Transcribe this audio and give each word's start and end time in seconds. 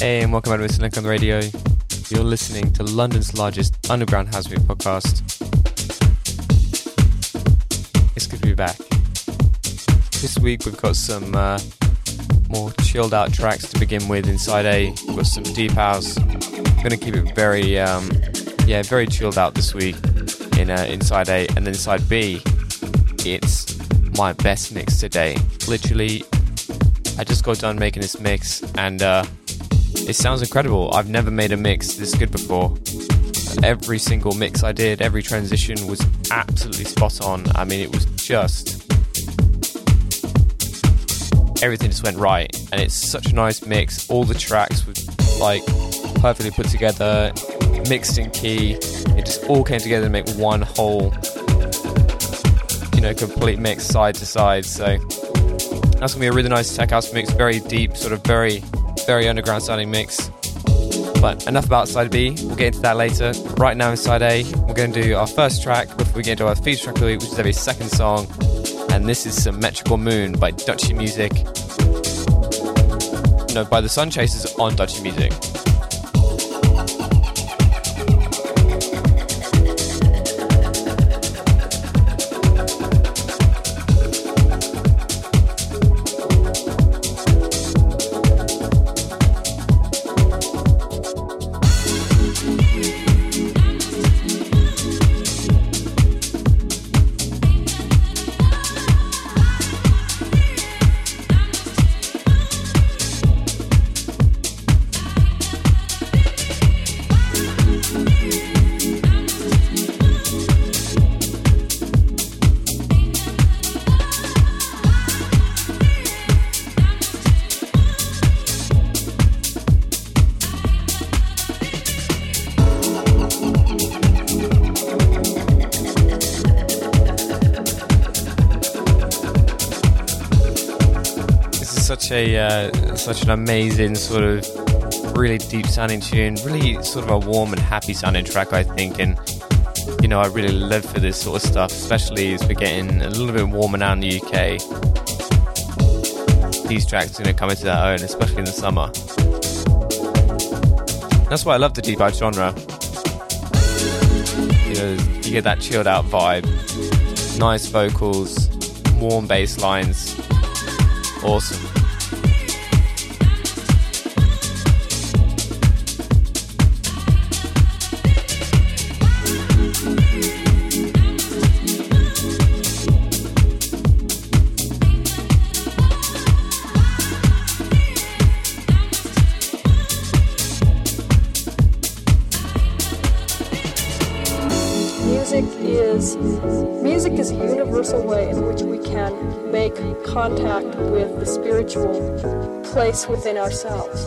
Hey, 0.00 0.22
and 0.22 0.32
welcome 0.32 0.50
back 0.50 0.66
to 0.66 0.74
Mr. 0.74 0.80
Link 0.80 0.96
on 0.96 1.02
the 1.02 1.10
radio. 1.10 1.40
You're 2.08 2.24
listening 2.24 2.72
to 2.72 2.82
London's 2.84 3.36
largest 3.36 3.90
underground 3.90 4.34
house 4.34 4.48
music 4.48 4.66
podcast. 4.66 5.20
It's 8.16 8.26
good 8.26 8.40
to 8.40 8.46
be 8.46 8.54
back. 8.54 8.78
This 10.22 10.38
week 10.38 10.64
we've 10.64 10.80
got 10.80 10.96
some 10.96 11.34
uh, 11.34 11.60
more 12.48 12.72
chilled 12.80 13.12
out 13.12 13.34
tracks 13.34 13.68
to 13.68 13.78
begin 13.78 14.08
with. 14.08 14.26
Inside 14.26 14.64
A, 14.64 14.88
we've 15.06 15.16
got 15.16 15.26
some 15.26 15.42
deep 15.42 15.72
house. 15.72 16.16
I'm 16.16 16.82
gonna 16.82 16.96
keep 16.96 17.14
it 17.14 17.34
very, 17.34 17.78
um, 17.78 18.10
yeah, 18.64 18.82
very 18.82 19.06
chilled 19.06 19.36
out 19.36 19.52
this 19.52 19.74
week 19.74 19.96
in 20.56 20.70
uh, 20.70 20.86
Inside 20.88 21.28
A, 21.28 21.46
and 21.48 21.66
then 21.66 21.74
Inside 21.74 22.08
B, 22.08 22.40
it's 23.26 23.78
my 24.16 24.32
best 24.32 24.72
mix 24.72 24.98
today. 24.98 25.36
Literally, 25.68 26.24
I 27.18 27.24
just 27.24 27.44
got 27.44 27.58
done 27.58 27.78
making 27.78 28.00
this 28.00 28.18
mix, 28.18 28.62
and 28.76 29.02
uh, 29.02 29.24
it 30.08 30.16
sounds 30.16 30.42
incredible. 30.42 30.90
I've 30.94 31.08
never 31.08 31.30
made 31.30 31.52
a 31.52 31.56
mix 31.56 31.94
this 31.94 32.14
good 32.14 32.30
before. 32.30 32.76
Every 33.62 33.98
single 33.98 34.32
mix 34.32 34.62
I 34.62 34.72
did, 34.72 35.02
every 35.02 35.22
transition 35.22 35.86
was 35.86 36.00
absolutely 36.30 36.84
spot 36.84 37.20
on. 37.20 37.44
I 37.54 37.64
mean, 37.64 37.80
it 37.80 37.92
was 37.92 38.04
just 38.16 38.80
everything 41.62 41.90
just 41.90 42.02
went 42.02 42.16
right, 42.16 42.54
and 42.72 42.80
it's 42.80 42.94
such 42.94 43.26
a 43.26 43.34
nice 43.34 43.66
mix. 43.66 44.08
All 44.08 44.24
the 44.24 44.34
tracks 44.34 44.86
were 44.86 44.94
like 45.40 45.64
perfectly 46.16 46.50
put 46.50 46.68
together, 46.68 47.32
mixed 47.88 48.18
in 48.18 48.30
key. 48.30 48.72
It 49.16 49.26
just 49.26 49.44
all 49.44 49.64
came 49.64 49.80
together 49.80 50.06
to 50.06 50.10
make 50.10 50.28
one 50.30 50.62
whole, 50.62 51.12
you 52.94 53.00
know, 53.00 53.14
complete 53.14 53.58
mix 53.58 53.84
side 53.84 54.14
to 54.16 54.26
side. 54.26 54.64
So 54.64 54.98
that's 55.98 56.14
gonna 56.14 56.20
be 56.20 56.26
a 56.28 56.32
really 56.32 56.48
nice 56.48 56.74
tech 56.74 56.90
house 56.90 57.12
mix, 57.12 57.30
very 57.32 57.60
deep, 57.60 57.96
sort 57.96 58.12
of 58.12 58.22
very, 58.24 58.62
very 59.04 59.28
underground 59.28 59.62
sounding 59.62 59.90
mix. 59.90 60.30
But 61.20 61.46
enough 61.46 61.66
about 61.66 61.88
side 61.88 62.10
B. 62.10 62.36
We'll 62.42 62.56
get 62.56 62.68
into 62.68 62.80
that 62.80 62.96
later. 62.96 63.32
Right 63.56 63.76
now, 63.76 63.90
in 63.90 63.96
side 63.96 64.22
A, 64.22 64.44
we're 64.66 64.74
going 64.74 64.92
to 64.92 65.02
do 65.02 65.14
our 65.16 65.26
first 65.26 65.62
track 65.62 65.94
before 65.96 66.14
we 66.16 66.22
get 66.22 66.32
into 66.32 66.46
our 66.46 66.54
feature 66.54 66.84
track 66.84 66.96
of 66.96 67.00
the 67.00 67.06
week, 67.06 67.20
which 67.20 67.30
is 67.30 67.38
every 67.38 67.52
second 67.52 67.90
song. 67.90 68.26
And 68.90 69.06
this 69.06 69.26
is 69.26 69.40
Symmetrical 69.40 69.98
Moon 69.98 70.32
by 70.32 70.50
Dutchy 70.52 70.94
Music. 70.94 71.32
No, 73.54 73.66
by 73.68 73.80
the 73.80 73.88
Sun 73.88 74.10
Chasers 74.10 74.54
on 74.54 74.76
Dutchy 74.76 75.02
Music. 75.02 75.32
Uh, 132.50 132.96
such 132.96 133.22
an 133.22 133.30
amazing 133.30 133.94
sort 133.94 134.24
of 134.24 135.16
really 135.16 135.38
deep 135.38 135.66
sounding 135.66 136.00
tune, 136.00 136.34
really 136.44 136.82
sort 136.82 137.04
of 137.04 137.10
a 137.10 137.18
warm 137.18 137.52
and 137.52 137.60
happy 137.60 137.94
sounding 137.94 138.24
track, 138.24 138.52
I 138.52 138.64
think. 138.64 138.98
And 138.98 139.16
you 140.02 140.08
know, 140.08 140.20
I 140.20 140.26
really 140.26 140.52
live 140.52 140.84
for 140.84 140.98
this 140.98 141.20
sort 141.20 141.42
of 141.42 141.48
stuff, 141.48 141.70
especially 141.70 142.34
as 142.34 142.42
we're 142.42 142.54
getting 142.54 143.02
a 143.02 143.08
little 143.08 143.32
bit 143.32 143.48
warmer 143.48 143.78
now 143.78 143.92
in 143.92 144.00
the 144.00 144.20
UK. 144.20 144.58
These 146.68 146.86
tracks 146.86 147.20
are 147.20 147.22
going 147.22 147.34
to 147.34 147.38
come 147.38 147.50
into 147.50 147.64
their 147.64 147.84
own, 147.84 147.96
especially 147.96 148.38
in 148.38 148.44
the 148.46 148.52
summer. 148.52 148.88
That's 151.28 151.44
why 151.44 151.54
I 151.54 151.58
love 151.58 151.74
the 151.74 151.82
deep 151.82 152.00
house 152.00 152.18
genre. 152.18 152.52
You 154.66 154.74
know, 154.74 154.92
you 155.22 155.30
get 155.30 155.44
that 155.44 155.60
chilled 155.60 155.86
out 155.86 156.04
vibe, 156.06 156.48
nice 157.38 157.66
vocals, 157.66 158.50
warm 158.94 159.28
bass 159.28 159.60
lines. 159.60 160.18
Awesome. 161.22 161.69
Music 186.20 187.14
is 187.14 187.30
a 187.30 187.34
universal 187.34 188.02
way 188.06 188.28
in 188.28 188.44
which 188.46 188.60
we 188.62 188.78
can 188.78 189.12
make 189.50 189.74
contact 190.04 190.66
with 190.76 191.18
the 191.18 191.24
spiritual 191.24 191.94
place 192.64 193.08
within 193.08 193.38
ourselves. 193.38 194.04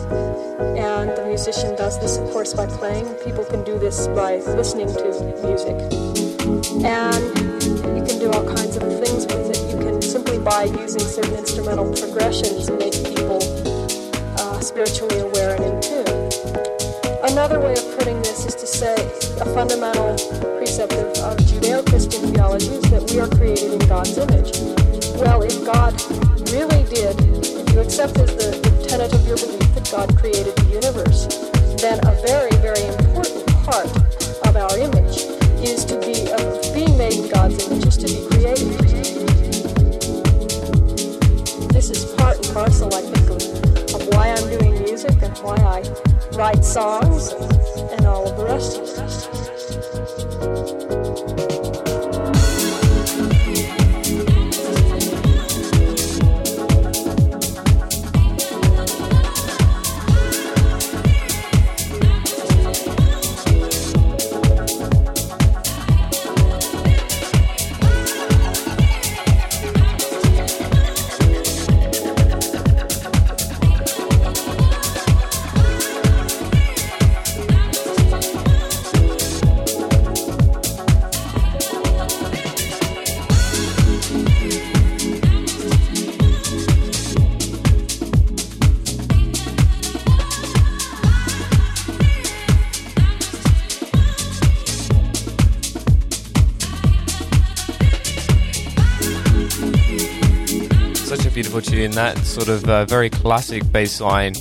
And 0.78 1.10
the 1.16 1.24
musician 1.26 1.74
does 1.74 1.98
this, 1.98 2.18
of 2.18 2.30
course, 2.30 2.54
by 2.54 2.66
playing. 2.66 3.06
People 3.24 3.44
can 3.44 3.64
do 3.64 3.78
this 3.78 4.06
by 4.08 4.36
listening 4.36 4.88
to 4.88 5.04
music. 5.44 5.76
And 6.84 7.24
you 7.96 8.04
can 8.06 8.18
do 8.18 8.30
all 8.30 8.46
kinds 8.46 8.76
of 8.76 8.82
things 9.04 9.26
with 9.26 9.50
it. 9.50 9.72
You 9.72 9.78
can 9.78 10.00
simply 10.00 10.38
by 10.38 10.64
using 10.64 11.00
certain 11.00 11.34
instrumental 11.34 11.92
progressions 11.92 12.70
make 12.70 12.94
people 13.04 13.40
uh, 14.38 14.60
spiritually 14.60 15.18
aware. 15.18 15.33
Another 17.34 17.58
way 17.58 17.72
of 17.72 17.98
putting 17.98 18.22
this 18.22 18.46
is 18.46 18.54
to 18.54 18.64
say 18.64 18.94
a 18.94 19.44
fundamental 19.44 20.14
precept 20.56 20.92
of, 20.92 21.18
of 21.18 21.36
Judeo-Christian 21.38 22.32
theology 22.32 22.68
is 22.68 22.82
that 22.94 23.10
we 23.10 23.18
are 23.18 23.26
created 23.26 23.72
in 23.72 23.80
God's 23.88 24.16
image. 24.16 24.54
Well, 25.18 25.42
if 25.42 25.58
God 25.66 25.98
really 26.54 26.86
did, 26.86 27.18
if 27.42 27.74
you 27.74 27.80
accept 27.80 28.18
as 28.18 28.30
the, 28.38 28.54
the 28.62 28.86
tenet 28.86 29.12
of 29.12 29.26
your 29.26 29.36
belief 29.36 29.66
that 29.74 29.90
God 29.90 30.16
created 30.16 30.54
the 30.54 30.78
universe, 30.78 31.26
then 31.82 31.98
a 32.06 32.14
very, 32.22 32.54
very 32.62 32.86
important 33.02 33.42
part 33.66 33.90
of 34.46 34.54
our 34.54 34.78
image 34.78 35.26
is 35.58 35.84
to 35.86 35.98
be, 35.98 36.30
of 36.38 36.62
being 36.72 36.96
made 36.96 37.18
in 37.18 37.28
God's 37.34 37.58
image, 37.66 37.84
is 37.84 37.96
to 37.98 38.06
be 38.06 38.22
created. 38.30 38.78
This 41.74 41.90
is 41.90 42.06
part 42.14 42.38
and 42.38 42.54
parcel, 42.54 42.94
I 42.94 43.02
think, 43.02 43.26
of, 43.26 43.42
of 43.94 44.06
why 44.08 44.30
I'm 44.30 44.58
doing 44.58 44.82
music 44.82 45.22
and 45.22 45.36
why 45.38 45.56
I 45.56 45.82
write 46.36 46.64
songs 46.64 47.32
and, 47.92 48.06
all 48.06 48.28
of 48.28 48.36
the 48.36 48.44
rest 48.44 48.84
tune. 101.84 101.94
That 101.96 102.18
sort 102.18 102.48
of 102.48 102.68
uh, 102.68 102.84
very 102.86 103.10
classic 103.10 103.70
bass 103.70 104.00
line 104.00 104.34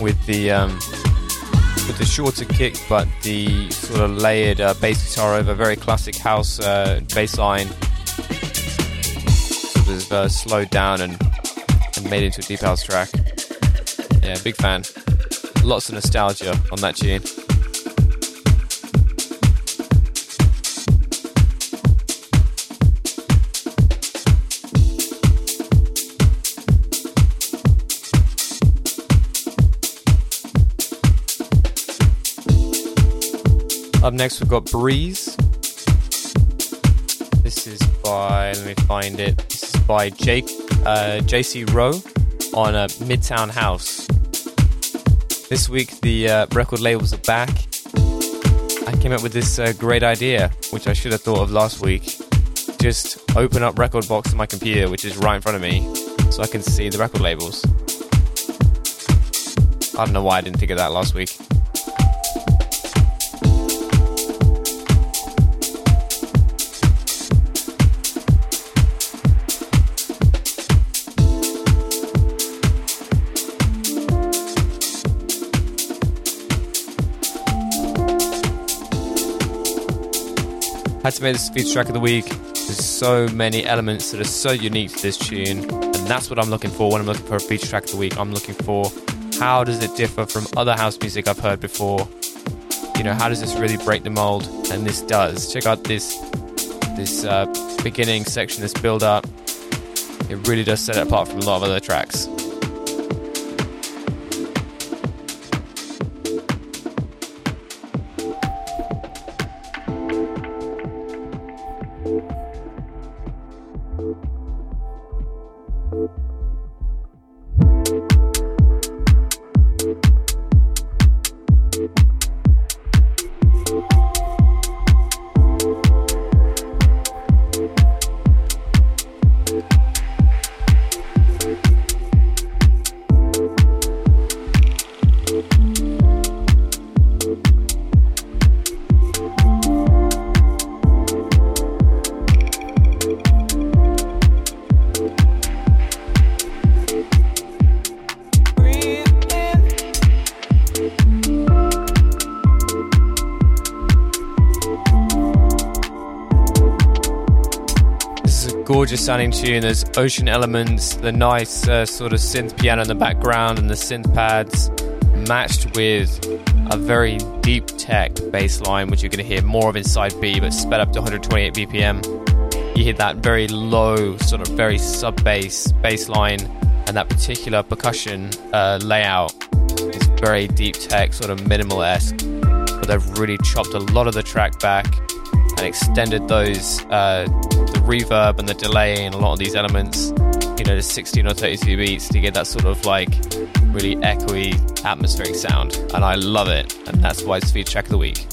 with 0.00 0.24
the 0.26 0.50
um, 0.50 0.74
with 1.86 1.98
the 1.98 2.04
shorter 2.04 2.44
kick, 2.44 2.76
but 2.88 3.08
the 3.22 3.70
sort 3.70 4.00
of 4.00 4.16
layered 4.16 4.60
uh, 4.60 4.74
bass 4.74 5.08
guitar 5.08 5.34
over 5.34 5.54
very 5.54 5.76
classic 5.76 6.16
house 6.16 6.60
uh, 6.60 7.00
bass 7.14 7.38
line. 7.38 7.68
Sort 9.28 9.88
of 9.88 10.12
uh, 10.12 10.28
slowed 10.28 10.70
down 10.70 11.00
and, 11.00 11.20
and 11.96 12.10
made 12.10 12.24
into 12.24 12.40
a 12.40 12.44
deep 12.44 12.60
house 12.60 12.82
track. 12.82 13.10
Yeah, 14.22 14.36
big 14.42 14.56
fan. 14.56 14.82
Lots 15.64 15.88
of 15.88 15.94
nostalgia 15.94 16.58
on 16.70 16.80
that 16.80 16.96
tune. 16.96 17.45
Up 34.06 34.14
next, 34.14 34.38
we've 34.38 34.48
got 34.48 34.64
Breeze. 34.70 35.34
This 37.42 37.66
is 37.66 37.82
by, 38.04 38.52
let 38.52 38.64
me 38.64 38.74
find 38.84 39.18
it. 39.18 39.36
This 39.48 39.74
is 39.74 39.80
by 39.82 40.10
Jake, 40.10 40.44
uh, 40.86 41.18
JC 41.26 41.68
Rowe 41.74 42.00
on 42.56 42.76
uh, 42.76 42.86
Midtown 43.08 43.50
House. 43.50 44.06
This 45.48 45.68
week, 45.68 46.00
the 46.02 46.28
uh, 46.28 46.46
record 46.52 46.78
labels 46.78 47.12
are 47.14 47.18
back. 47.18 47.50
I 48.86 48.96
came 49.00 49.10
up 49.10 49.24
with 49.24 49.32
this 49.32 49.58
uh, 49.58 49.72
great 49.76 50.04
idea, 50.04 50.52
which 50.70 50.86
I 50.86 50.92
should 50.92 51.10
have 51.10 51.22
thought 51.22 51.40
of 51.40 51.50
last 51.50 51.80
week. 51.80 52.04
Just 52.78 53.36
open 53.36 53.64
up 53.64 53.74
Rekordbox 53.74 54.30
on 54.30 54.36
my 54.36 54.46
computer, 54.46 54.88
which 54.88 55.04
is 55.04 55.16
right 55.16 55.34
in 55.34 55.42
front 55.42 55.56
of 55.56 55.62
me, 55.62 55.80
so 56.30 56.44
I 56.44 56.46
can 56.46 56.62
see 56.62 56.88
the 56.90 56.98
record 56.98 57.22
labels. 57.22 57.64
I 59.98 60.04
don't 60.04 60.14
know 60.14 60.22
why 60.22 60.38
I 60.38 60.42
didn't 60.42 60.60
think 60.60 60.70
of 60.70 60.78
that 60.78 60.92
last 60.92 61.12
week. 61.12 61.36
Had 81.06 81.14
to 81.14 81.22
make 81.22 81.34
this 81.34 81.48
feature 81.50 81.72
track 81.72 81.86
of 81.86 81.94
the 81.94 82.00
week. 82.00 82.26
There's 82.26 82.84
so 82.84 83.28
many 83.28 83.64
elements 83.64 84.10
that 84.10 84.20
are 84.20 84.24
so 84.24 84.50
unique 84.50 84.90
to 84.90 85.02
this 85.02 85.16
tune, 85.16 85.58
and 85.70 85.94
that's 85.94 86.28
what 86.28 86.36
I'm 86.36 86.50
looking 86.50 86.72
for 86.72 86.90
when 86.90 87.00
I'm 87.00 87.06
looking 87.06 87.24
for 87.26 87.36
a 87.36 87.40
feature 87.40 87.68
track 87.68 87.84
of 87.84 87.92
the 87.92 87.96
week. 87.96 88.18
I'm 88.18 88.32
looking 88.32 88.56
for 88.56 88.90
how 89.38 89.62
does 89.62 89.80
it 89.84 89.96
differ 89.96 90.26
from 90.26 90.46
other 90.56 90.74
house 90.74 90.98
music 90.98 91.28
I've 91.28 91.38
heard 91.38 91.60
before? 91.60 92.08
You 92.96 93.04
know, 93.04 93.14
how 93.14 93.28
does 93.28 93.40
this 93.40 93.54
really 93.54 93.76
break 93.76 94.02
the 94.02 94.10
mold? 94.10 94.48
And 94.72 94.84
this 94.84 95.00
does. 95.00 95.52
Check 95.52 95.64
out 95.64 95.84
this 95.84 96.16
this 96.96 97.24
uh, 97.24 97.46
beginning 97.84 98.24
section, 98.24 98.62
this 98.62 98.74
build 98.74 99.04
up. 99.04 99.28
It 100.28 100.44
really 100.48 100.64
does 100.64 100.80
set 100.80 100.96
it 100.96 101.06
apart 101.06 101.28
from 101.28 101.38
a 101.38 101.44
lot 101.44 101.58
of 101.58 101.62
other 101.62 101.78
tracks. 101.78 102.26
Sounding 159.06 159.30
tune. 159.30 159.60
There's 159.60 159.84
ocean 159.96 160.26
elements, 160.26 160.96
the 160.96 161.12
nice 161.12 161.68
uh, 161.68 161.86
sort 161.86 162.12
of 162.12 162.18
synth 162.18 162.58
piano 162.58 162.82
in 162.82 162.88
the 162.88 162.94
background, 162.96 163.56
and 163.56 163.70
the 163.70 163.74
synth 163.74 164.12
pads 164.12 164.68
matched 165.28 165.76
with 165.76 166.18
a 166.72 166.76
very 166.76 167.18
deep 167.40 167.66
tech 167.78 168.10
bass 168.32 168.60
line, 168.62 168.88
which 168.88 169.04
you're 169.04 169.10
going 169.10 169.24
to 169.24 169.24
hear 169.24 169.42
more 169.42 169.70
of 169.70 169.76
inside 169.76 170.12
B, 170.20 170.40
but 170.40 170.52
sped 170.52 170.80
up 170.80 170.90
to 170.90 170.98
128 170.98 171.54
BPM. 171.54 172.76
You 172.76 172.82
hear 172.82 172.94
that 172.94 173.18
very 173.18 173.46
low, 173.46 174.16
sort 174.16 174.40
of 174.40 174.48
very 174.56 174.76
sub 174.76 175.22
bass 175.22 175.70
bass 175.70 176.08
line, 176.08 176.40
and 176.88 176.96
that 176.96 177.08
particular 177.08 177.62
percussion 177.62 178.28
uh, 178.52 178.80
layout 178.82 179.32
is 179.94 180.04
very 180.18 180.48
deep 180.48 180.74
tech, 180.74 181.12
sort 181.12 181.30
of 181.30 181.46
minimal 181.46 181.84
esque. 181.84 182.16
But 182.40 182.88
they've 182.88 183.18
really 183.20 183.38
chopped 183.44 183.72
a 183.72 183.78
lot 183.78 184.08
of 184.08 184.14
the 184.14 184.24
track 184.24 184.58
back 184.58 184.86
and 185.58 185.60
extended 185.60 186.26
those 186.26 186.84
uh, 186.86 187.28
reverb 187.86 188.38
and 188.38 188.48
the 188.48 188.54
delay 188.54 189.04
in 189.04 189.12
a 189.12 189.18
lot 189.18 189.32
of 189.32 189.38
these 189.38 189.54
elements 189.54 190.12
you 190.58 190.64
know 190.64 190.74
the 190.74 190.82
16 190.82 191.26
or 191.26 191.34
32 191.34 191.76
beats 191.76 192.08
to 192.08 192.20
get 192.20 192.34
that 192.34 192.46
sort 192.46 192.64
of 192.64 192.84
like 192.86 193.10
really 193.72 193.96
echoey 193.96 194.54
atmospheric 194.84 195.34
sound. 195.34 195.76
And 195.94 196.04
i 196.04 196.14
love 196.14 196.48
it. 196.48 196.74
And 196.88 197.02
that's 197.02 197.22
why 197.22 197.36
it's 197.38 197.50
feature 197.50 197.72
track 197.72 197.84
of 197.84 197.90
the 197.90 197.98
week 197.98 198.26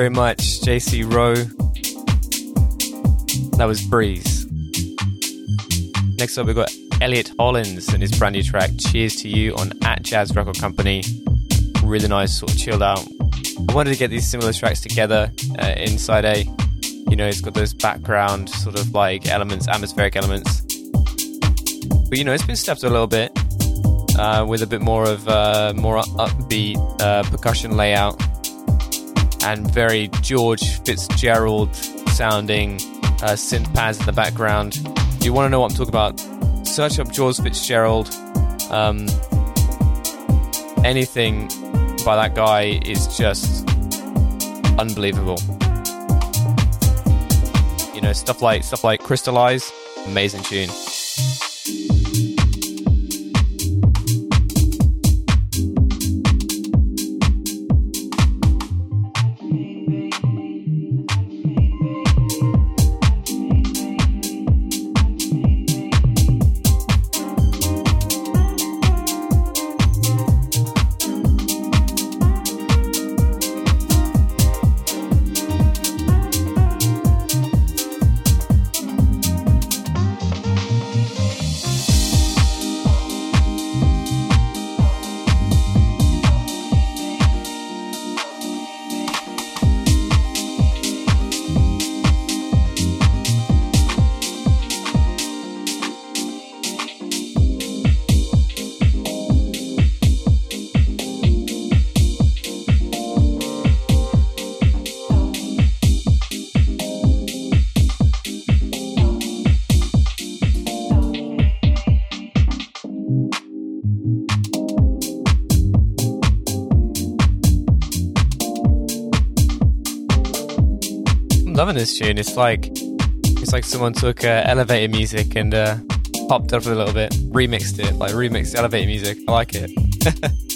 very 0.00 0.08
much, 0.08 0.62
JC 0.62 1.04
Rowe. 1.04 1.34
That 3.58 3.66
was 3.66 3.82
Breeze. 3.82 4.46
Next 6.16 6.38
up, 6.38 6.46
we've 6.46 6.56
got 6.56 6.72
Elliot 7.02 7.30
Hollins 7.38 7.92
and 7.92 8.00
his 8.00 8.10
brand 8.18 8.34
new 8.34 8.42
track, 8.42 8.70
Cheers 8.78 9.16
to 9.16 9.28
You, 9.28 9.54
on 9.56 9.72
Atjazz 9.80 10.34
Record 10.34 10.58
Company. 10.58 11.02
Really 11.82 12.08
nice, 12.08 12.38
sort 12.38 12.50
of 12.50 12.56
chilled 12.56 12.82
out. 12.82 13.06
I 13.68 13.74
wanted 13.74 13.92
to 13.92 13.98
get 13.98 14.08
these 14.08 14.26
similar 14.26 14.54
tracks 14.54 14.80
together 14.80 15.30
uh, 15.58 15.74
inside 15.76 16.24
a. 16.24 16.44
You 17.10 17.16
know, 17.16 17.26
it's 17.26 17.42
got 17.42 17.52
those 17.52 17.74
background 17.74 18.48
sort 18.48 18.80
of 18.80 18.94
like 18.94 19.26
elements, 19.26 19.68
atmospheric 19.68 20.16
elements. 20.16 20.62
But 22.08 22.16
you 22.16 22.24
know, 22.24 22.32
it's 22.32 22.46
been 22.46 22.56
stepped 22.56 22.84
a 22.84 22.88
little 22.88 23.06
bit 23.06 23.32
uh, 24.18 24.46
with 24.48 24.62
a 24.62 24.66
bit 24.66 24.80
more 24.80 25.04
of 25.04 25.28
uh, 25.28 25.74
more 25.76 25.98
upbeat 25.98 26.78
uh, 27.02 27.22
percussion 27.24 27.76
layout 27.76 28.18
and 29.44 29.70
very 29.72 30.08
George 30.22 30.80
Fitzgerald 30.80 31.74
sounding 31.74 32.74
uh, 33.22 33.36
synth 33.36 33.72
pads 33.74 33.98
in 34.00 34.06
the 34.06 34.12
background. 34.12 34.80
If 35.18 35.24
you 35.24 35.32
want 35.32 35.46
to 35.46 35.50
know 35.50 35.60
what 35.60 35.72
I'm 35.72 35.76
talking 35.76 35.88
about, 35.88 36.66
search 36.66 36.98
up 36.98 37.10
George 37.10 37.38
Fitzgerald. 37.40 38.08
Um, 38.70 39.06
anything 40.84 41.48
by 42.04 42.16
that 42.16 42.32
guy 42.34 42.80
is 42.84 43.06
just 43.16 43.68
unbelievable. 44.78 45.38
You 47.94 48.00
know, 48.00 48.12
stuff 48.12 48.40
like 48.40 48.64
stuff 48.64 48.84
like 48.84 49.00
Crystallize, 49.00 49.70
amazing 50.06 50.42
tune. 50.42 50.70
Loving 121.54 121.74
this 121.74 121.98
tune. 121.98 122.18
It's 122.18 122.36
like 122.36 122.68
it's 122.70 123.52
like 123.52 123.64
someone 123.64 123.92
took 123.92 124.24
uh, 124.24 124.42
elevator 124.44 124.90
music 124.90 125.36
and 125.36 125.54
uh, 125.54 125.76
popped 126.28 126.52
up 126.52 126.66
a 126.66 126.70
little 126.70 126.92
bit, 126.92 127.12
remixed 127.32 127.78
it, 127.78 127.94
like 127.96 128.12
remixed 128.12 128.54
elevator 128.54 128.86
music. 128.86 129.18
I 129.28 129.32
like 129.32 129.52
it. 129.54 130.40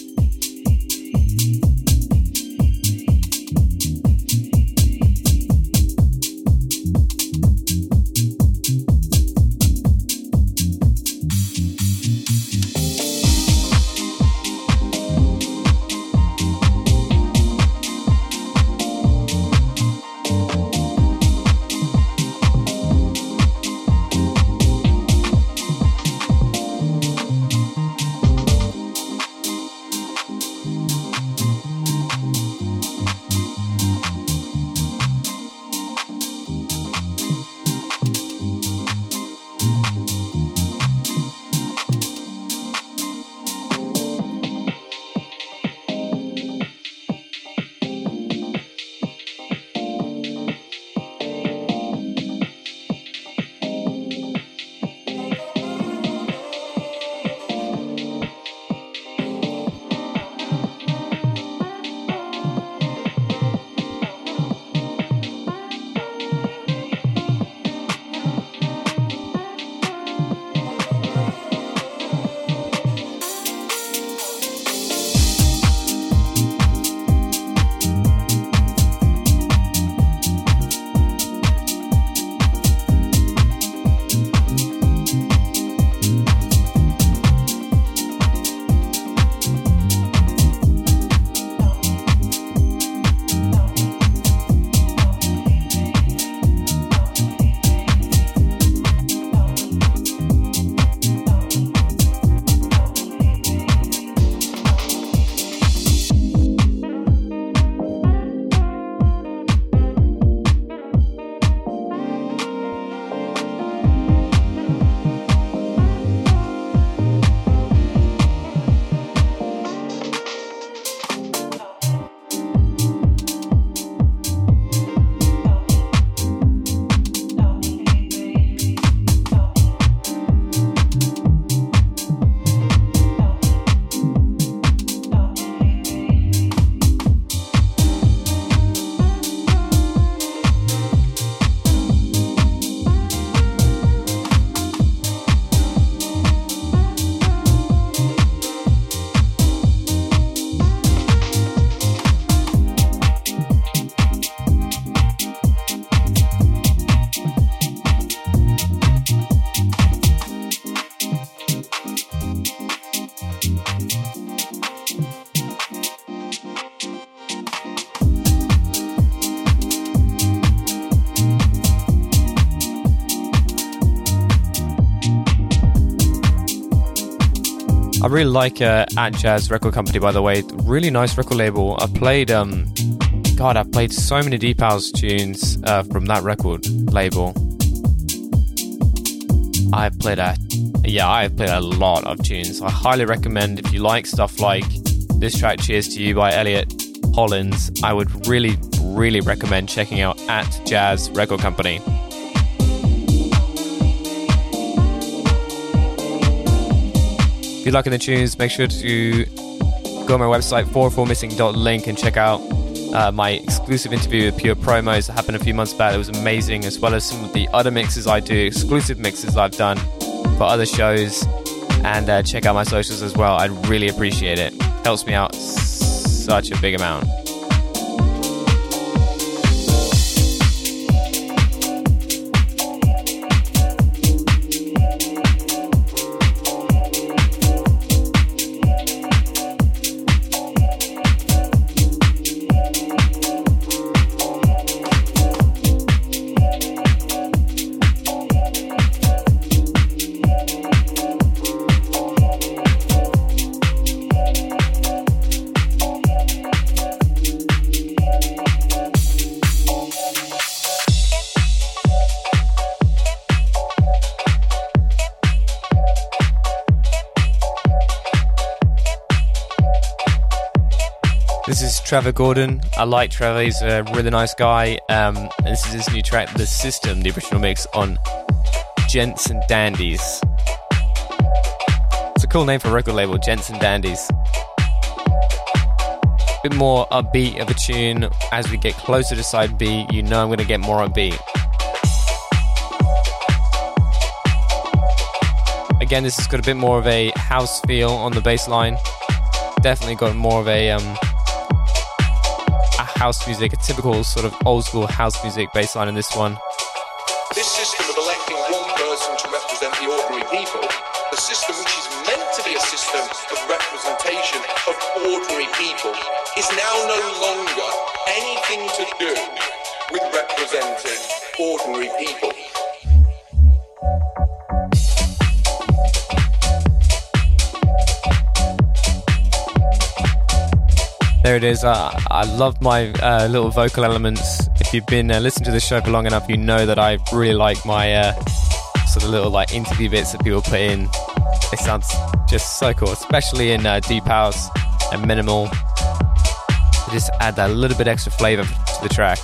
really 178.14 178.30
like 178.30 178.62
uh, 178.62 178.87
Atjazz 178.90 179.50
Record 179.50 179.75
Company, 179.75 179.99
by 179.99 180.12
the 180.12 180.23
way. 180.23 180.44
Really 180.62 180.88
nice 180.88 181.18
record 181.18 181.37
label. 181.37 181.76
I 181.80 181.88
played, 181.88 182.30
um, 182.30 182.73
God, 183.35 183.56
I've 183.56 183.73
played 183.73 183.92
so 183.92 184.23
many 184.23 184.38
Deep 184.38 184.61
House 184.61 184.92
tunes 184.92 185.59
uh, 185.64 185.83
from 185.83 186.07
that 186.07 186.22
record 186.22 186.64
label. 186.92 187.35
I've 189.72 189.98
played 189.98 190.20
a, 190.20 190.37
yeah, 190.85 191.09
I've 191.09 191.37
played 191.37 191.48
a 191.48 191.61
lot 191.61 192.05
of 192.05 192.22
tunes. 192.22 192.62
I 192.62 192.70
highly 192.70 193.05
recommend 193.05 193.59
if 193.59 193.72
you 193.72 193.81
like 193.81 194.07
stuff 194.07 194.38
like 194.38 194.64
this 195.18 195.37
track, 195.37 195.59
Cheers 195.59 195.88
to 195.96 196.03
You 196.03 196.14
by 196.14 196.33
Elliot 196.35 196.72
Hollins, 197.16 197.72
I 197.83 197.92
would 197.92 198.29
really, 198.29 198.57
really 198.81 199.22
recommend 199.22 199.68
checking 199.68 200.03
out 200.03 200.20
At 200.29 200.48
Jazz 200.66 201.11
Record 201.11 201.40
Company. 201.40 201.81
If 207.64 207.68
you're 207.68 207.72
liking 207.72 207.92
the 207.92 207.98
tunes, 207.98 208.38
make 208.38 208.50
sure 208.50 208.66
to 208.66 209.24
go 210.05 210.12
on 210.12 210.20
my 210.20 210.27
website, 210.27 210.66
404missing.link, 210.66 211.87
and 211.87 211.96
check 211.96 212.18
out 212.18 212.42
uh, 212.92 213.11
my 213.11 213.31
exclusive 213.31 213.90
interview 213.90 214.27
with 214.27 214.37
Pure 214.37 214.57
Promos 214.57 215.07
that 215.07 215.14
happened 215.14 215.38
a 215.38 215.42
few 215.42 215.55
months 215.55 215.72
back. 215.72 215.94
It 215.94 215.96
was 215.96 216.11
amazing, 216.11 216.66
as 216.66 216.79
well 216.79 216.94
as 216.94 217.09
some 217.09 217.24
of 217.24 217.33
the 217.33 217.48
other 217.55 217.70
mixes 217.70 218.07
I 218.07 218.20
do, 218.20 218.37
exclusive 218.37 218.98
mixes 218.98 219.38
I've 219.38 219.53
done 219.53 219.79
for 220.37 220.42
other 220.42 220.66
shows. 220.66 221.24
And 221.85 222.11
uh, 222.11 222.22
check 222.22 222.44
out 222.44 222.53
my 222.53 222.64
socials 222.64 223.00
as 223.00 223.16
well. 223.16 223.37
I'd 223.37 223.66
really 223.66 223.88
appreciate 223.88 224.38
it. 224.38 224.53
Helps 224.85 225.07
me 225.07 225.14
out 225.14 225.35
such 225.35 226.50
a 226.50 226.61
big 226.61 226.74
amount. 226.74 227.23
Trevor 271.85 272.12
Gordon. 272.12 272.62
I 272.79 272.85
like 272.85 273.11
Trevor. 273.11 273.42
He's 273.42 273.61
a 273.61 273.83
really 273.94 274.09
nice 274.09 274.33
guy. 274.35 274.79
Um, 274.88 275.29
this 275.42 275.66
is 275.66 275.75
his 275.75 275.90
new 275.92 276.01
track, 276.01 276.33
The 276.33 276.47
System, 276.47 277.03
the 277.03 277.11
original 277.11 277.40
mix 277.40 277.66
on 277.75 277.99
Gents 278.88 279.29
and 279.29 279.42
Dandies. 279.49 280.20
It's 282.14 282.25
a 282.25 282.27
cool 282.27 282.47
name 282.47 282.59
for 282.59 282.68
a 282.68 282.73
record 282.73 282.94
label, 282.94 283.18
Gents 283.18 283.51
and 283.51 283.61
Dandies. 283.61 284.09
A 286.38 286.49
bit 286.49 286.55
more 286.55 286.87
upbeat 286.88 287.38
of 287.40 287.51
a 287.51 287.55
tune. 287.55 288.09
As 288.33 288.51
we 288.51 288.57
get 288.57 288.75
closer 288.75 289.14
to 289.14 289.23
side 289.23 289.59
B, 289.59 289.87
you 289.90 290.03
know 290.03 290.23
I'm 290.23 290.29
going 290.29 290.38
to 290.38 290.47
get 290.47 290.61
more 290.61 290.79
upbeat. 290.79 291.18
Again, 295.83 296.03
this 296.03 296.16
has 296.16 296.27
got 296.29 296.40
a 296.40 296.42
bit 296.42 296.57
more 296.57 296.79
of 296.79 296.87
a 296.87 297.11
house 297.16 297.61
feel 297.61 297.90
on 297.90 298.12
the 298.12 298.23
bass 298.23 298.49
line. 298.49 298.79
Definitely 299.61 299.97
got 299.97 300.16
more 300.16 300.40
of 300.40 300.49
a 300.49 300.70
um, 300.70 300.97
house 302.94 303.26
music, 303.26 303.52
a 303.52 303.57
typical 303.57 304.04
sort 304.04 304.26
of 304.26 304.35
old 304.46 304.64
school 304.64 304.87
house 304.87 305.22
music 305.22 305.48
bassline 305.50 305.88
in 305.88 305.94
this 305.94 306.14
one. 306.14 306.38
This 307.35 307.46
system 307.46 307.87
of 307.90 307.96
electing 307.96 308.37
one 308.50 308.70
person 308.74 309.16
to 309.18 309.26
represent 309.30 309.72
the 309.78 309.87
ordinary 309.90 310.26
people, 310.30 310.62
the 311.11 311.16
system 311.16 311.54
which 311.57 311.74
is 311.74 311.87
meant 312.07 312.26
to 312.35 312.42
be 312.44 312.54
a 312.54 312.61
system 312.61 313.02
of 313.02 313.38
representation 313.48 314.40
of 314.68 314.74
ordinary 315.07 315.48
people, 315.54 315.94
is 316.37 316.48
now 316.59 316.74
no 316.90 317.00
longer 317.22 317.70
anything 318.11 318.68
to 318.78 318.85
do 318.98 319.14
with 319.92 320.04
representing 320.14 321.00
ordinary 321.38 321.90
people. 321.98 322.34
There 331.24 331.37
it 331.37 331.42
is. 331.42 331.64
Uh, 331.64 331.90
I 332.10 332.24
love 332.37 332.60
my 332.60 332.92
uh, 332.92 333.26
little 333.28 333.48
vocal 333.48 333.82
elements. 333.82 334.46
If 334.60 334.74
you've 334.74 334.84
been 334.84 335.10
uh, 335.10 335.20
listening 335.20 335.46
to 335.46 335.52
this 335.52 335.66
show 335.66 335.80
for 335.80 335.90
long 335.90 336.06
enough, 336.06 336.28
you 336.28 336.37
know 336.37 336.66
that 336.66 336.78
I 336.78 336.98
really 337.14 337.32
like 337.32 337.64
my 337.64 337.94
uh, 337.94 338.12
sort 338.84 339.04
of 339.04 339.08
little 339.08 339.30
like 339.30 339.54
interview 339.54 339.88
bits 339.88 340.12
that 340.12 340.22
people 340.22 340.42
put 340.42 340.60
in. 340.60 340.87
It 341.50 341.60
sounds 341.60 341.90
just 342.28 342.58
so 342.58 342.74
cool, 342.74 342.90
especially 342.90 343.52
in 343.52 343.64
uh, 343.64 343.80
deep 343.80 344.04
house 344.04 344.50
and 344.92 345.06
minimal. 345.08 345.46
Just 346.92 347.10
add 347.20 347.37
that 347.37 347.52
little 347.52 347.78
bit 347.78 347.88
extra 347.88 348.12
flavor 348.12 348.44
to 348.44 348.78
the 348.82 348.90
track. 348.90 349.18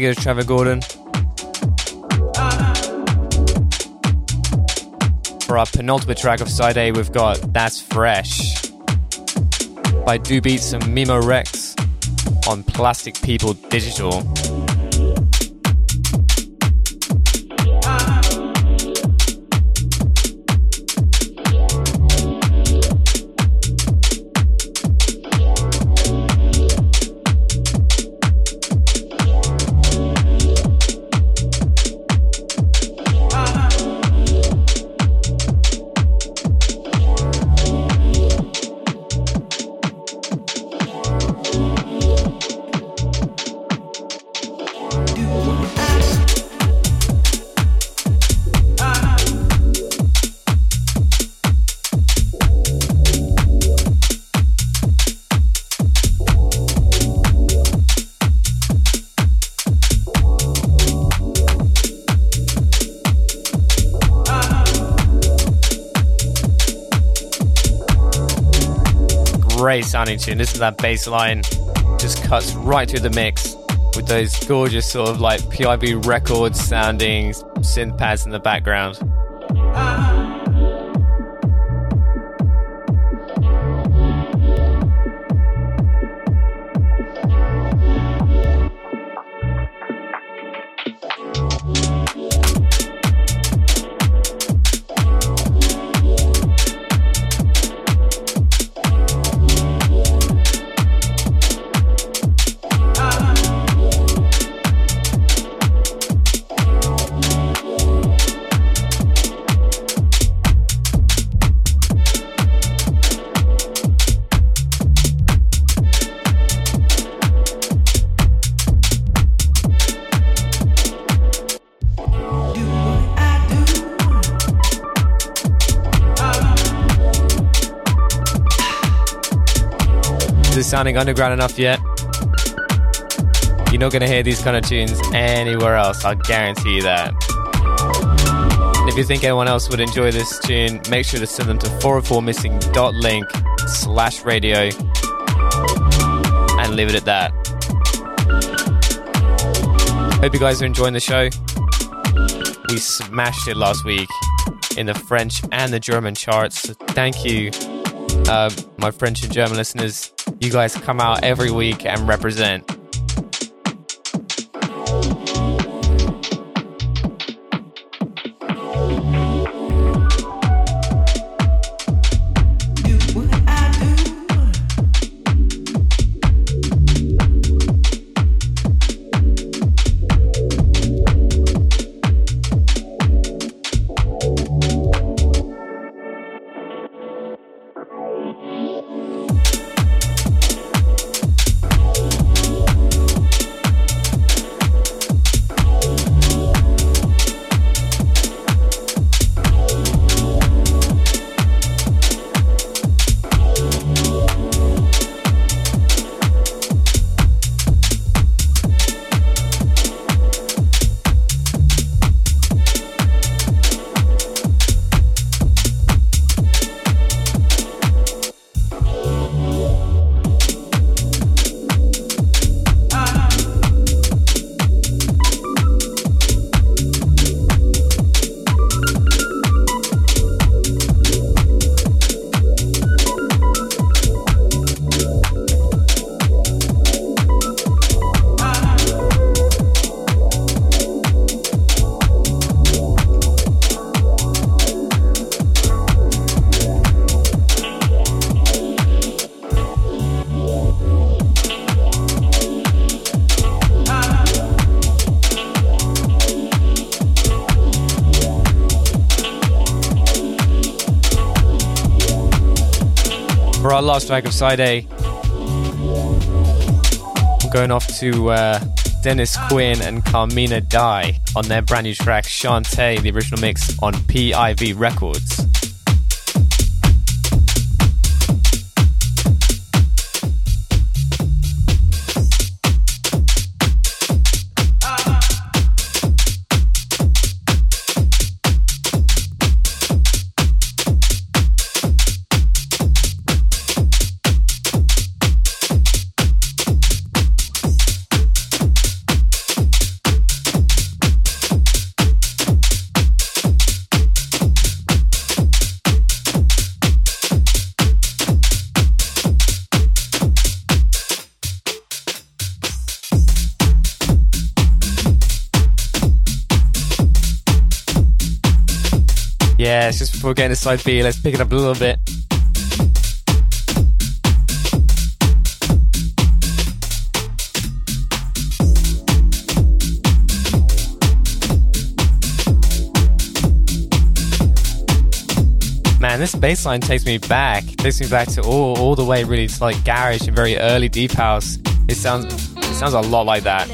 Thank 0.00 0.18
Trevor 0.20 0.44
Gordon. 0.44 0.80
For 5.42 5.58
our 5.58 5.66
penultimate 5.66 6.16
track 6.16 6.40
of 6.40 6.48
side 6.48 6.78
A, 6.78 6.90
we've 6.92 7.12
got 7.12 7.52
That's 7.52 7.82
Fresh 7.82 8.70
by 10.06 10.16
Do 10.16 10.40
Beats 10.40 10.72
and 10.72 10.82
Mimo 10.84 11.22
Rex 11.22 11.76
on 12.48 12.62
Plastic 12.62 13.20
People 13.20 13.52
Digital. 13.52 14.22
Sounding 70.00 70.18
tune. 70.18 70.38
This 70.38 70.54
is 70.54 70.60
that 70.60 70.78
bass 70.78 71.06
line, 71.06 71.42
just 71.98 72.24
cuts 72.24 72.54
right 72.54 72.88
through 72.88 73.00
the 73.00 73.10
mix 73.10 73.54
with 73.94 74.06
those 74.06 74.34
gorgeous 74.46 74.90
sort 74.90 75.10
of 75.10 75.20
like 75.20 75.42
PIV 75.42 76.06
record 76.06 76.56
sounding 76.56 77.32
synth 77.58 77.98
pads 77.98 78.24
in 78.24 78.32
the 78.32 78.38
background. 78.38 78.98
Sounding 130.80 130.96
underground 130.96 131.34
enough 131.34 131.58
yet. 131.58 131.78
You're 133.70 133.80
not 133.80 133.92
going 133.92 134.00
to 134.00 134.06
hear 134.06 134.22
these 134.22 134.40
kind 134.40 134.56
of 134.56 134.66
tunes 134.66 134.98
anywhere 135.12 135.76
else, 135.76 136.06
I'll 136.06 136.14
guarantee 136.14 136.76
you 136.76 136.82
that. 136.84 137.12
If 138.88 138.96
you 138.96 139.04
think 139.04 139.22
anyone 139.22 139.46
else 139.46 139.68
would 139.68 139.80
enjoy 139.80 140.10
this 140.10 140.38
tune, 140.38 140.80
make 140.88 141.04
sure 141.04 141.20
to 141.20 141.26
send 141.26 141.50
them 141.50 141.58
to 141.58 141.66
404missing.link 141.66 143.26
slash 143.66 144.24
radio 144.24 144.70
and 146.62 146.76
leave 146.76 146.88
it 146.88 146.94
at 146.94 147.04
that. 147.04 147.30
Hope 150.22 150.32
you 150.32 150.40
guys 150.40 150.62
are 150.62 150.64
enjoying 150.64 150.94
the 150.94 151.00
show. 151.00 151.28
We 152.70 152.78
smashed 152.78 153.48
it 153.48 153.58
last 153.58 153.84
week 153.84 154.08
in 154.78 154.86
the 154.86 154.94
French 154.94 155.42
and 155.52 155.74
the 155.74 155.80
German 155.80 156.14
charts. 156.14 156.70
Thank 156.70 157.26
you, 157.26 157.50
uh, 158.30 158.50
my 158.78 158.90
French 158.90 159.22
and 159.22 159.30
German 159.30 159.58
listeners. 159.58 160.10
You 160.40 160.50
guys 160.50 160.74
come 160.74 161.00
out 161.02 161.22
every 161.22 161.50
week 161.50 161.84
and 161.84 162.08
represent. 162.08 162.69
Last 263.82 264.08
track 264.08 264.24
of 264.24 264.34
side 264.34 264.60
A. 264.60 264.86
I'm 267.42 267.50
going 267.50 267.70
off 267.70 267.86
to 267.98 268.30
uh, 268.30 268.58
Dennis 269.02 269.36
Quinn 269.48 269.80
and 269.82 270.04
Carmina 270.04 270.60
Die 270.60 271.20
on 271.34 271.44
their 271.46 271.62
brand 271.62 271.84
new 271.84 271.94
track 271.94 272.24
Shantae, 272.24 273.00
the 273.00 273.10
original 273.10 273.40
mix 273.40 273.78
on 273.82 273.94
PIV 273.94 274.78
Records. 274.78 275.39
Yeah, 319.80 319.90
just 319.92 320.12
before 320.12 320.34
getting 320.34 320.50
to 320.50 320.56
side 320.56 320.84
B, 320.84 321.02
let's 321.02 321.18
pick 321.18 321.32
it 321.32 321.40
up 321.40 321.50
a 321.50 321.54
little 321.54 321.72
bit. 321.72 321.98
Man, 335.98 336.20
this 336.20 336.34
bass 336.34 336.66
line 336.66 336.82
takes 336.82 337.06
me 337.06 337.16
back. 337.16 337.64
Takes 337.64 338.02
me 338.02 338.06
back 338.06 338.28
to 338.32 338.42
all, 338.42 338.78
all 338.78 338.94
the 338.94 339.04
way 339.06 339.24
really 339.24 339.46
to 339.46 339.64
like 339.64 339.82
garage 339.82 340.26
and 340.26 340.36
very 340.36 340.58
early 340.58 340.90
deep 340.90 341.12
house. 341.12 341.56
It 341.88 341.94
sounds 341.94 342.54
it 342.58 342.74
sounds 342.74 342.92
a 342.92 343.00
lot 343.00 343.24
like 343.24 343.44
that. 343.44 343.66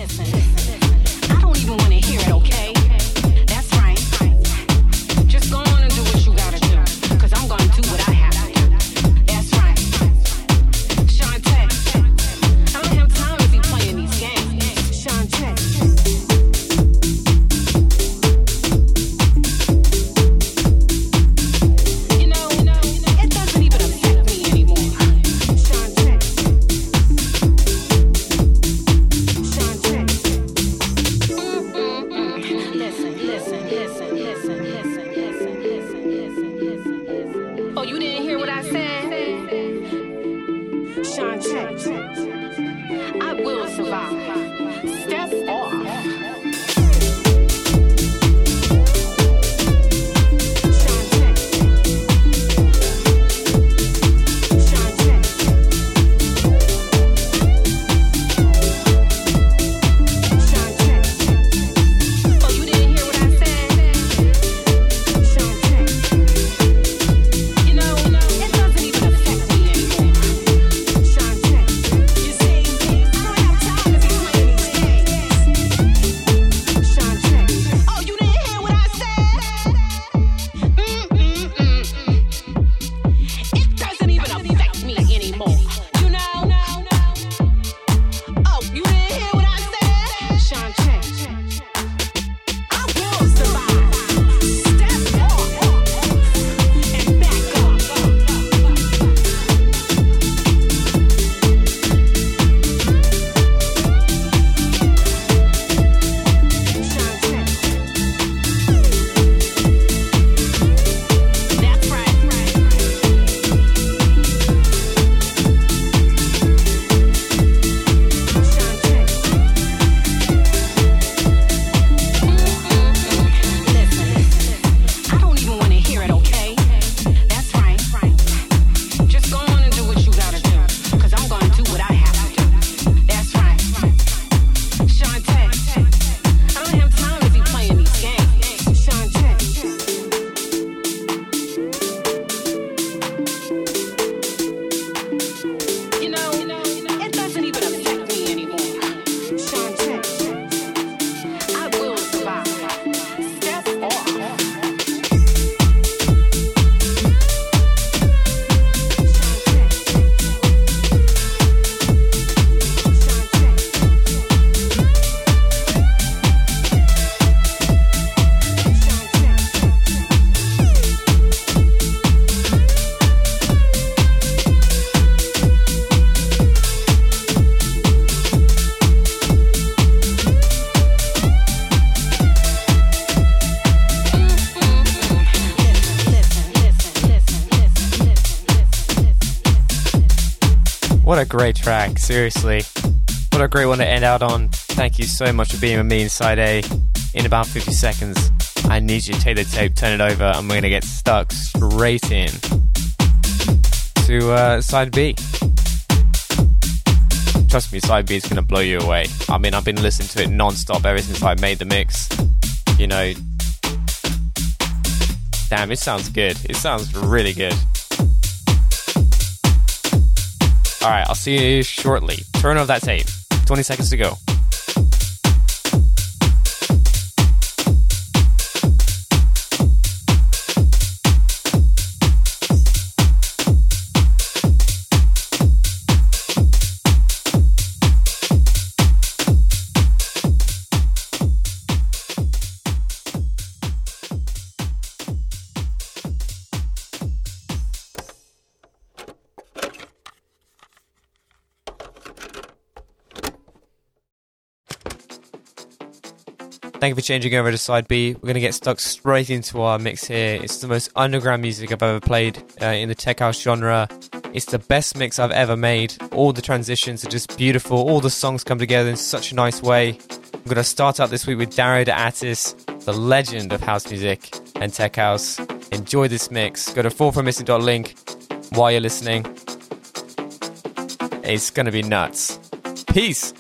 Seriously. 192.07 192.63
What 193.33 193.43
a 193.43 193.49
great 193.49 193.67
one 193.67 193.79
to 193.79 193.87
end 193.87 194.05
out 194.05 194.23
on. 194.23 194.49
Thank 194.51 195.01
you 195.01 195.05
so 195.05 195.33
much 195.33 195.53
for 195.53 195.61
being 195.61 195.79
with 195.79 195.87
me 195.87 196.03
inside 196.03 196.39
A. 196.39 196.63
In 197.15 197.27
about 197.27 197.49
50 197.49 197.73
seconds, 197.73 198.31
I 198.67 198.79
need 198.79 199.05
you 199.05 199.15
to 199.15 199.21
take 199.21 199.35
the 199.35 199.43
tape, 199.43 199.75
turn 199.75 200.01
it 200.01 200.13
over, 200.13 200.23
and 200.23 200.47
we're 200.47 200.55
going 200.55 200.63
to 200.63 200.69
get 200.69 200.85
stuck 200.85 201.33
straight 201.33 202.13
in 202.13 202.29
to 204.07 204.31
uh, 204.31 204.61
side 204.61 204.93
B. 204.93 205.15
Trust 207.49 207.73
me, 207.73 207.81
side 207.81 208.07
B 208.07 208.15
is 208.15 208.23
going 208.23 208.37
to 208.37 208.43
blow 208.43 208.61
you 208.61 208.79
away. 208.79 209.07
I 209.29 209.39
mean, 209.39 209.53
I've 209.53 209.65
been 209.65 209.83
listening 209.83 210.09
to 210.11 210.23
it 210.23 210.29
non 210.29 210.53
stop 210.53 210.85
ever 210.85 211.03
since 211.03 211.25
I 211.25 211.35
made 211.35 211.59
the 211.59 211.65
mix. 211.65 212.09
You 212.79 212.87
know, 212.87 213.15
damn, 215.51 215.73
it 215.73 215.81
sounds 215.81 216.09
good. 216.11 216.37
It 216.49 216.55
sounds 216.55 216.95
really 216.95 217.33
good. 217.33 217.55
All 220.87 220.93
right, 220.93 221.05
I'll 221.09 221.17
see 221.17 221.57
you 221.57 221.65
shortly. 221.65 222.19
Turn 222.35 222.59
off 222.59 222.69
that 222.69 222.81
tape. 222.81 223.09
20 223.47 223.65
seconds 223.65 223.91
to 223.91 223.97
go. 223.97 224.15
Thank 256.87 256.99
you 256.99 257.03
for 257.03 257.07
changing 257.09 257.35
over 257.35 257.51
to 257.51 257.59
side 257.59 257.89
B. 257.89 258.15
We're 258.15 258.29
going 258.29 258.35
to 258.35 258.41
get 258.41 258.55
stuck 258.55 258.79
straight 258.79 259.29
into 259.29 259.61
our 259.61 259.77
mix 259.77 260.05
here. 260.05 260.41
It's 260.41 260.59
the 260.59 260.69
most 260.69 260.89
underground 260.95 261.43
music 261.43 261.73
I've 261.73 261.83
ever 261.83 261.99
played 261.99 262.41
uh, 262.63 262.67
in 262.67 262.89
the 262.89 262.95
tech 262.95 263.19
house 263.19 263.41
genre. 263.41 263.89
It's 264.33 264.45
the 264.45 264.61
best 264.61 264.97
mix 264.97 265.19
I've 265.19 265.33
ever 265.33 265.57
made. 265.57 265.97
All 266.13 266.33
the 266.33 266.41
transitions 266.41 267.05
are 267.05 267.09
just 267.09 267.37
beautiful. 267.37 267.77
All 267.77 267.99
the 267.99 268.09
songs 268.09 268.45
come 268.45 268.61
together 268.61 268.89
in 268.89 268.95
such 268.95 269.33
a 269.33 269.35
nice 269.35 269.61
way. 269.65 269.99
I'm 270.33 270.43
going 270.45 270.55
to 270.59 270.63
start 270.63 271.01
out 271.01 271.11
this 271.11 271.27
week 271.27 271.39
with 271.39 271.57
Dario 271.57 271.83
D'Attis, 271.83 272.53
the 272.85 272.93
legend 272.93 273.53
of 273.53 273.61
house 273.63 273.91
music 273.91 274.33
and 274.55 274.73
tech 274.73 274.95
house. 274.95 275.41
Enjoy 275.73 276.07
this 276.07 276.31
mix. 276.31 276.73
Go 276.73 276.83
to 276.83 276.89
fallfrommissing.link 276.89 277.97
while 278.51 278.71
you're 278.71 278.81
listening. 278.81 279.27
It's 281.25 281.51
gonna 281.51 281.73
be 281.73 281.83
nuts. 281.83 282.39
Peace. 282.93 283.35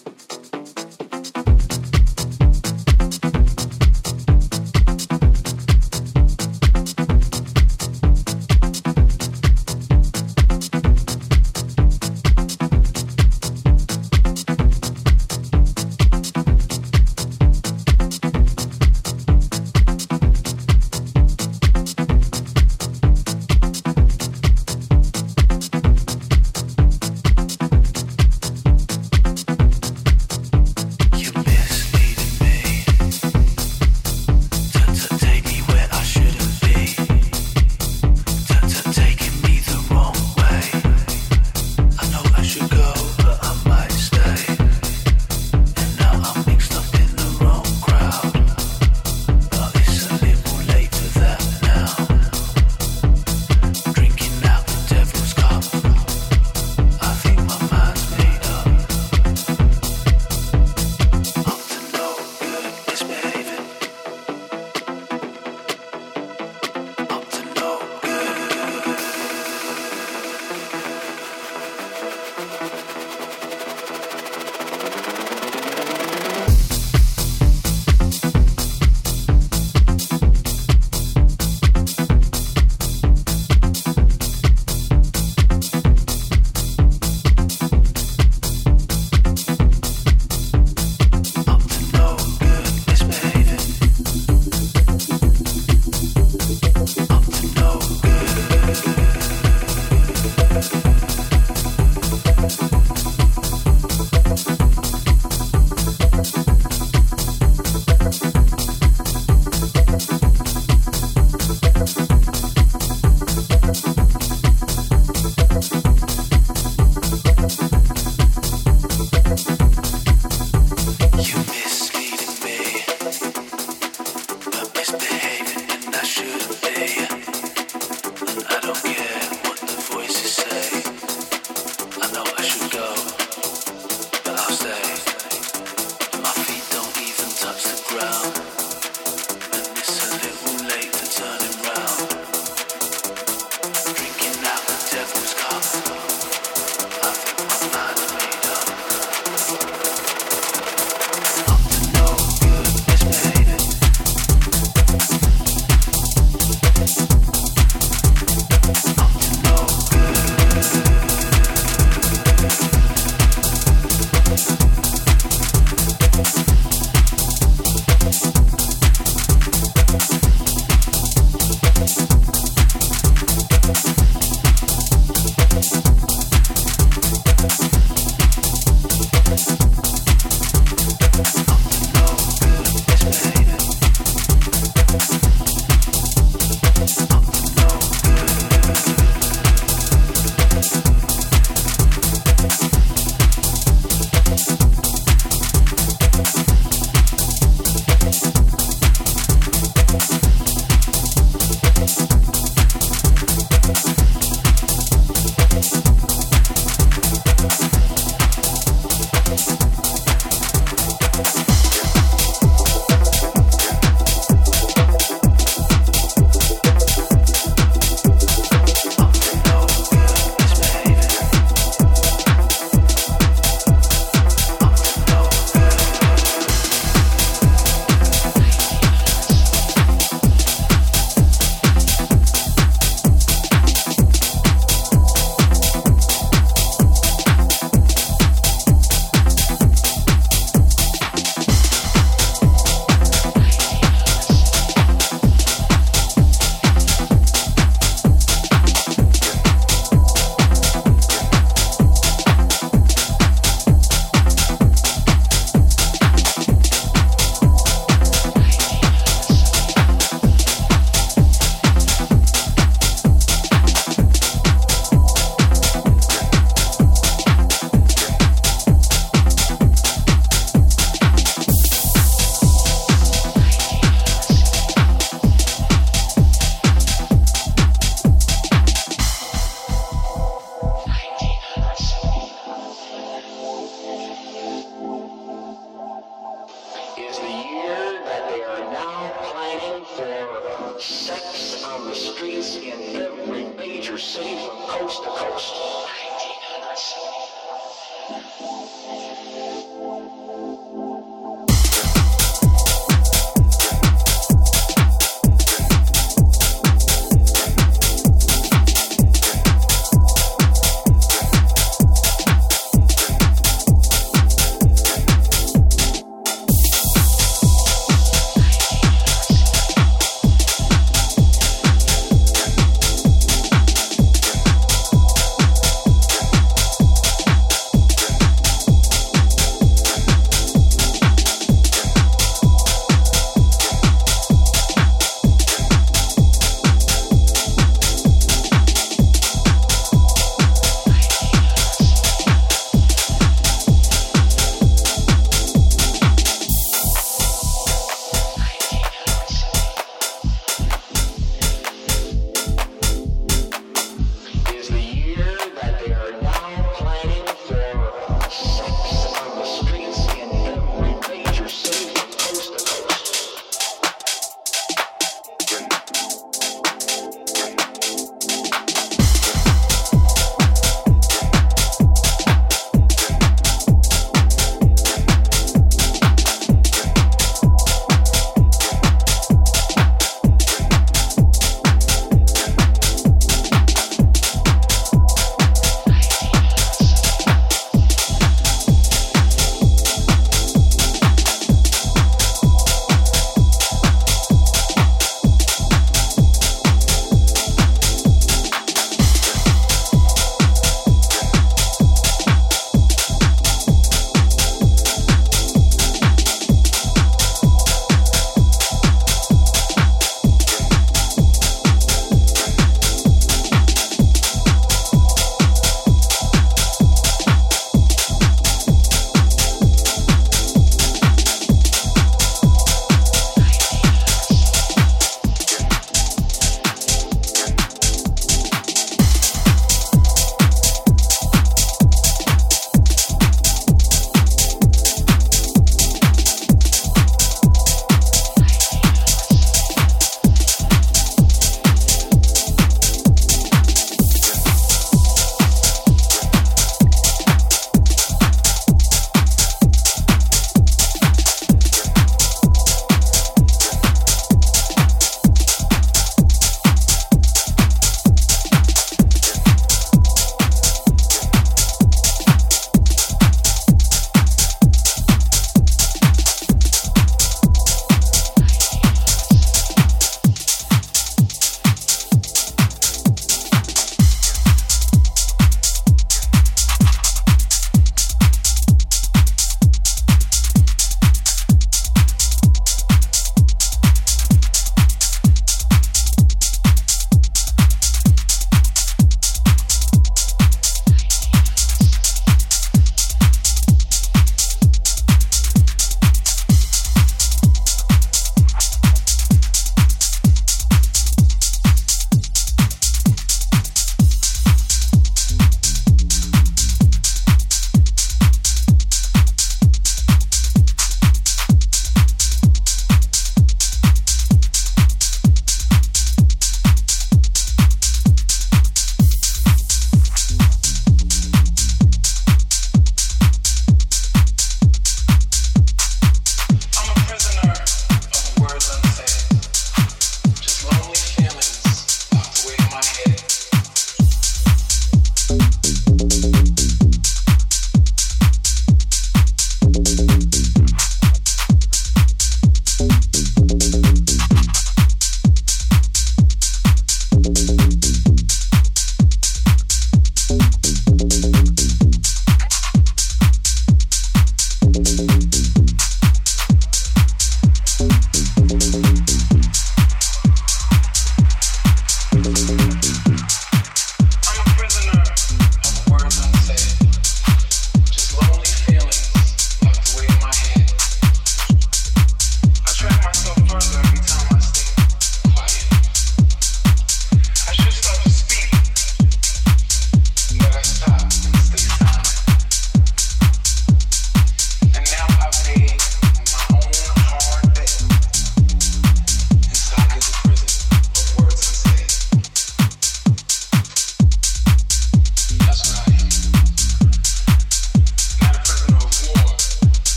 Coast 294.79 295.03
to 295.05 295.09
coast. 295.09 295.86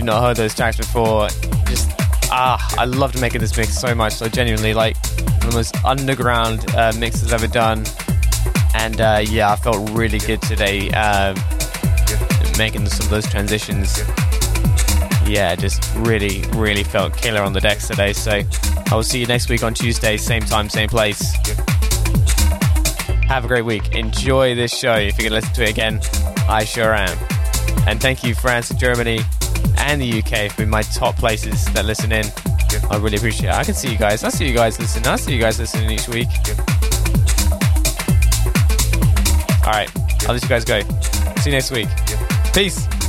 You've 0.00 0.06
not 0.06 0.22
heard 0.22 0.36
those 0.38 0.54
tracks 0.54 0.78
before. 0.78 1.28
Just 1.66 1.90
ah, 2.32 2.74
I 2.78 2.86
loved 2.86 3.20
making 3.20 3.42
this 3.42 3.54
mix 3.54 3.78
so 3.78 3.94
much. 3.94 4.14
So 4.14 4.28
genuinely, 4.28 4.72
like 4.72 4.96
one 4.96 5.34
of 5.34 5.50
the 5.50 5.56
most 5.56 5.84
underground 5.84 6.64
uh, 6.74 6.90
mixes 6.98 7.34
I've 7.34 7.44
ever 7.44 7.52
done. 7.52 7.84
And 8.74 8.98
uh, 8.98 9.22
yeah, 9.22 9.52
I 9.52 9.56
felt 9.56 9.90
really 9.90 10.18
good 10.18 10.40
today 10.40 10.90
uh, 10.94 11.34
making 12.56 12.86
some 12.86 13.04
of 13.04 13.10
those 13.10 13.28
transitions. 13.28 13.98
Yeah, 15.26 15.54
just 15.54 15.94
really, 15.96 16.44
really 16.54 16.82
felt 16.82 17.14
killer 17.14 17.42
on 17.42 17.52
the 17.52 17.60
decks 17.60 17.86
today. 17.86 18.14
So 18.14 18.40
I 18.90 18.94
will 18.94 19.02
see 19.02 19.20
you 19.20 19.26
next 19.26 19.50
week 19.50 19.62
on 19.62 19.74
Tuesday, 19.74 20.16
same 20.16 20.42
time, 20.42 20.70
same 20.70 20.88
place. 20.88 21.34
Have 23.28 23.44
a 23.44 23.48
great 23.48 23.66
week. 23.66 23.94
Enjoy 23.94 24.54
this 24.54 24.74
show. 24.74 24.94
If 24.94 25.18
you 25.18 25.24
can 25.24 25.34
listen 25.34 25.52
to 25.52 25.64
it 25.64 25.68
again, 25.68 26.00
I 26.48 26.64
sure 26.64 26.94
am. 26.94 27.18
And 27.86 28.00
thank 28.00 28.24
you, 28.24 28.34
France, 28.34 28.70
Germany, 28.70 29.20
and 29.78 30.00
the 30.00 30.22
UK 30.22 30.52
for 30.52 30.66
my 30.66 30.82
top 30.82 31.16
places 31.16 31.64
that 31.72 31.84
listen 31.84 32.12
in. 32.12 32.26
I 32.90 32.96
really 32.96 33.16
appreciate 33.16 33.50
it. 33.50 33.54
I 33.54 33.64
can 33.64 33.74
see 33.74 33.90
you 33.90 33.98
guys. 33.98 34.22
I 34.24 34.28
see 34.28 34.46
you 34.46 34.54
guys 34.54 34.78
listening. 34.78 35.06
I 35.06 35.16
see 35.16 35.34
you 35.34 35.40
guys 35.40 35.58
listening 35.58 35.90
each 35.90 36.08
week. 36.08 36.28
All 39.64 39.72
right. 39.72 39.90
I'll 40.28 40.34
let 40.34 40.42
you 40.42 40.48
guys 40.48 40.64
go. 40.64 40.80
See 41.40 41.50
you 41.50 41.56
next 41.56 41.70
week. 41.70 41.88
Peace. 42.52 42.99